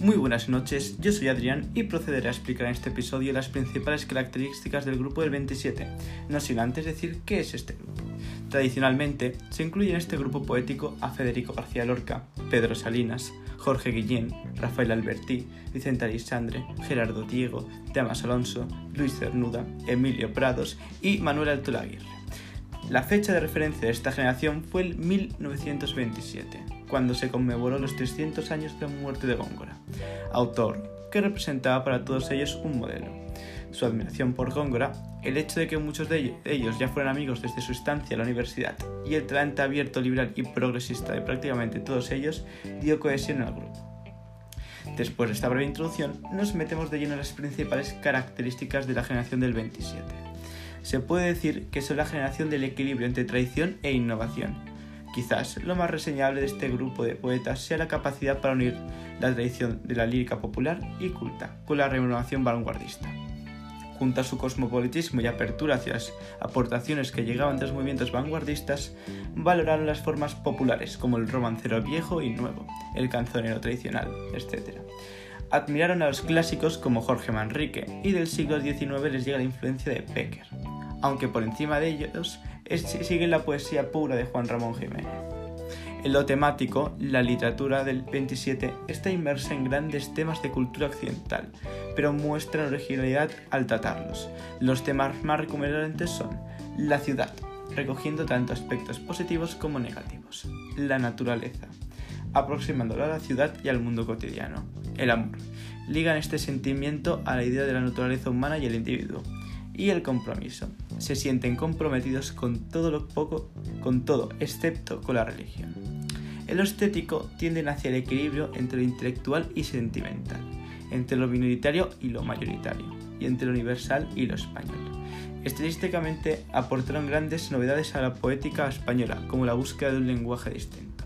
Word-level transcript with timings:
Muy 0.00 0.16
buenas 0.16 0.50
noches, 0.50 0.98
yo 1.00 1.10
soy 1.10 1.28
Adrián 1.28 1.70
y 1.74 1.84
procederé 1.84 2.28
a 2.28 2.30
explicar 2.30 2.66
en 2.66 2.72
este 2.72 2.90
episodio 2.90 3.32
las 3.32 3.48
principales 3.48 4.04
características 4.04 4.84
del 4.84 4.98
grupo 4.98 5.22
del 5.22 5.30
27, 5.30 5.88
no 6.28 6.38
sin 6.38 6.58
antes 6.58 6.84
decir 6.84 7.20
qué 7.24 7.40
es 7.40 7.54
este 7.54 7.72
grupo. 7.72 8.02
Tradicionalmente, 8.50 9.38
se 9.48 9.62
incluye 9.62 9.90
en 9.90 9.96
este 9.96 10.18
grupo 10.18 10.42
poético 10.42 10.94
a 11.00 11.08
Federico 11.08 11.54
García 11.54 11.86
Lorca, 11.86 12.24
Pedro 12.50 12.74
Salinas, 12.74 13.32
Jorge 13.56 13.90
Guillén, 13.90 14.34
Rafael 14.56 14.92
Albertí, 14.92 15.46
Vicente 15.72 16.04
Alexandre, 16.04 16.66
Gerardo 16.86 17.22
Diego, 17.22 17.66
Damas 17.94 18.22
Alonso, 18.22 18.68
Luis 18.92 19.18
Cernuda, 19.18 19.64
Emilio 19.88 20.30
Prados 20.30 20.78
y 21.00 21.18
Manuel 21.18 21.48
Alto 21.48 21.72
La 22.90 23.02
fecha 23.02 23.32
de 23.32 23.40
referencia 23.40 23.86
de 23.86 23.92
esta 23.92 24.12
generación 24.12 24.62
fue 24.62 24.82
el 24.82 24.98
1927 24.98 26.75
cuando 26.88 27.14
se 27.14 27.28
conmemoró 27.28 27.78
los 27.78 27.96
300 27.96 28.50
años 28.50 28.78
de 28.80 28.86
muerte 28.86 29.26
de 29.26 29.34
Góngora, 29.34 29.76
autor 30.32 31.08
que 31.10 31.20
representaba 31.20 31.84
para 31.84 32.04
todos 32.04 32.30
ellos 32.30 32.58
un 32.62 32.78
modelo. 32.78 33.06
Su 33.70 33.84
admiración 33.86 34.32
por 34.32 34.52
Góngora, 34.52 34.92
el 35.22 35.36
hecho 35.36 35.60
de 35.60 35.66
que 35.66 35.78
muchos 35.78 36.08
de 36.08 36.34
ellos 36.44 36.78
ya 36.78 36.88
fueran 36.88 37.14
amigos 37.14 37.42
desde 37.42 37.60
su 37.60 37.72
estancia 37.72 38.14
en 38.14 38.18
la 38.18 38.24
universidad 38.24 38.76
y 39.04 39.14
el 39.14 39.26
talante 39.26 39.62
abierto, 39.62 40.00
liberal 40.00 40.32
y 40.34 40.42
progresista 40.42 41.12
de 41.12 41.20
prácticamente 41.20 41.80
todos 41.80 42.10
ellos 42.10 42.44
dio 42.80 43.00
cohesión 43.00 43.42
al 43.42 43.54
grupo. 43.54 43.96
Después 44.96 45.28
de 45.28 45.34
esta 45.34 45.48
breve 45.48 45.64
introducción, 45.64 46.22
nos 46.32 46.54
metemos 46.54 46.90
de 46.90 46.98
lleno 46.98 47.12
en 47.12 47.18
las 47.18 47.32
principales 47.32 47.92
características 48.02 48.86
de 48.86 48.94
la 48.94 49.04
generación 49.04 49.40
del 49.40 49.52
27. 49.52 50.02
Se 50.82 51.00
puede 51.00 51.26
decir 51.26 51.68
que 51.70 51.82
son 51.82 51.96
la 51.96 52.06
generación 52.06 52.48
del 52.48 52.62
equilibrio 52.62 53.06
entre 53.06 53.24
tradición 53.24 53.78
e 53.82 53.90
innovación, 53.90 54.56
Quizás 55.16 55.56
lo 55.64 55.74
más 55.74 55.90
reseñable 55.90 56.40
de 56.40 56.46
este 56.46 56.68
grupo 56.68 57.02
de 57.02 57.14
poetas 57.14 57.62
sea 57.62 57.78
la 57.78 57.88
capacidad 57.88 58.42
para 58.42 58.52
unir 58.52 58.76
la 59.18 59.32
tradición 59.32 59.80
de 59.82 59.94
la 59.94 60.04
lírica 60.04 60.42
popular 60.42 60.78
y 61.00 61.08
culta 61.08 61.56
con 61.64 61.78
la 61.78 61.88
renovación 61.88 62.44
vanguardista. 62.44 63.10
Junto 63.98 64.20
a 64.20 64.24
su 64.24 64.36
cosmopolitismo 64.36 65.22
y 65.22 65.26
apertura 65.26 65.76
hacia 65.76 65.94
las 65.94 66.12
aportaciones 66.38 67.12
que 67.12 67.24
llegaban 67.24 67.56
de 67.56 67.62
los 67.62 67.72
movimientos 67.72 68.12
vanguardistas, 68.12 68.94
valoraron 69.34 69.86
las 69.86 70.00
formas 70.00 70.34
populares 70.34 70.98
como 70.98 71.16
el 71.16 71.28
romancero 71.28 71.80
viejo 71.80 72.20
y 72.20 72.34
nuevo, 72.34 72.66
el 72.94 73.08
canzonero 73.08 73.58
tradicional, 73.58 74.10
etc. 74.34 74.80
Admiraron 75.50 76.02
a 76.02 76.08
los 76.08 76.20
clásicos 76.20 76.76
como 76.76 77.00
Jorge 77.00 77.32
Manrique 77.32 78.02
y 78.04 78.12
del 78.12 78.26
siglo 78.26 78.60
XIX 78.60 79.10
les 79.10 79.24
llega 79.24 79.38
la 79.38 79.44
influencia 79.44 79.94
de 79.94 80.04
Becker, 80.14 80.46
aunque 81.02 81.28
por 81.28 81.42
encima 81.42 81.80
de 81.80 81.88
ellos 81.88 82.40
sigue 82.74 83.26
la 83.26 83.44
poesía 83.44 83.90
pura 83.90 84.16
de 84.16 84.24
Juan 84.24 84.48
Ramón 84.48 84.74
Jiménez. 84.74 85.06
En 86.04 86.12
lo 86.12 86.24
temático, 86.24 86.94
la 87.00 87.22
literatura 87.22 87.82
del 87.82 88.02
27 88.02 88.72
está 88.86 89.10
inmersa 89.10 89.54
en 89.54 89.64
grandes 89.64 90.14
temas 90.14 90.40
de 90.40 90.50
cultura 90.50 90.86
occidental, 90.86 91.50
pero 91.96 92.12
muestra 92.12 92.66
originalidad 92.66 93.30
al 93.50 93.66
tratarlos. 93.66 94.28
Los 94.60 94.84
temas 94.84 95.24
más 95.24 95.40
recomendables 95.40 96.10
son 96.10 96.30
la 96.78 96.98
ciudad, 96.98 97.32
recogiendo 97.74 98.24
tanto 98.24 98.52
aspectos 98.52 99.00
positivos 99.00 99.56
como 99.56 99.80
negativos, 99.80 100.48
la 100.76 100.98
naturaleza, 101.00 101.66
aproximándola 102.34 103.06
a 103.06 103.08
la 103.08 103.20
ciudad 103.20 103.54
y 103.64 103.68
al 103.68 103.80
mundo 103.80 104.06
cotidiano, 104.06 104.64
el 104.96 105.10
amor, 105.10 105.38
ligan 105.88 106.16
este 106.16 106.38
sentimiento 106.38 107.22
a 107.24 107.34
la 107.34 107.44
idea 107.44 107.64
de 107.64 107.72
la 107.72 107.80
naturaleza 107.80 108.30
humana 108.30 108.58
y 108.58 108.66
el 108.66 108.74
individuo, 108.74 109.22
y 109.76 109.90
el 109.90 110.02
compromiso. 110.02 110.68
Se 110.98 111.14
sienten 111.14 111.56
comprometidos 111.56 112.32
con 112.32 112.68
todo 112.70 112.90
lo 112.90 113.06
poco, 113.08 113.50
con 113.82 114.04
todo, 114.04 114.30
excepto 114.40 115.00
con 115.00 115.16
la 115.16 115.24
religión. 115.24 115.74
En 116.46 116.56
lo 116.56 116.62
estético 116.62 117.28
tienden 117.38 117.68
hacia 117.68 117.90
el 117.90 117.96
equilibrio 117.96 118.50
entre 118.54 118.78
lo 118.78 118.84
intelectual 118.84 119.50
y 119.54 119.64
sentimental, 119.64 120.40
entre 120.90 121.18
lo 121.18 121.26
minoritario 121.26 121.90
y 122.00 122.08
lo 122.08 122.22
mayoritario, 122.22 122.86
y 123.20 123.26
entre 123.26 123.46
lo 123.46 123.52
universal 123.52 124.08
y 124.14 124.26
lo 124.26 124.34
español. 124.34 124.78
Estilísticamente 125.44 126.44
aportaron 126.52 127.06
grandes 127.06 127.52
novedades 127.52 127.94
a 127.94 128.00
la 128.00 128.14
poética 128.14 128.68
española, 128.68 129.22
como 129.28 129.46
la 129.46 129.54
búsqueda 129.54 129.92
de 129.92 129.98
un 129.98 130.06
lenguaje 130.06 130.50
distinto. 130.50 131.04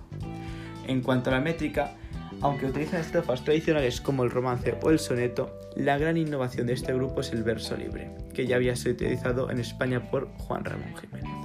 En 0.87 1.03
cuanto 1.03 1.31
a 1.31 1.35
la 1.35 1.41
métrica, 1.41 1.95
aunque 2.43 2.67
utilizan 2.67 3.01
estrofas 3.01 3.45
tradicionales 3.45 4.01
como 4.01 4.25
el 4.25 4.31
romance 4.31 4.77
o 4.83 4.91
el 4.91 4.99
soneto, 4.99 5.59
la 5.77 5.99
gran 5.99 6.17
innovación 6.17 6.67
de 6.67 6.75
este 6.75 6.93
grupo 6.95 7.21
es 7.21 7.33
el 7.33 7.43
verso 7.43 7.77
libre, 7.77 8.11
que 8.35 8.47
ya 8.47 8.57
había 8.57 8.77
sido 8.77 8.95
utilizado 8.95 9.51
en 9.51 9.61
España 9.61 10.11
por 10.11 10.29
Juan 10.39 10.65
Ramón 10.65 10.95
Jiménez. 10.97 11.40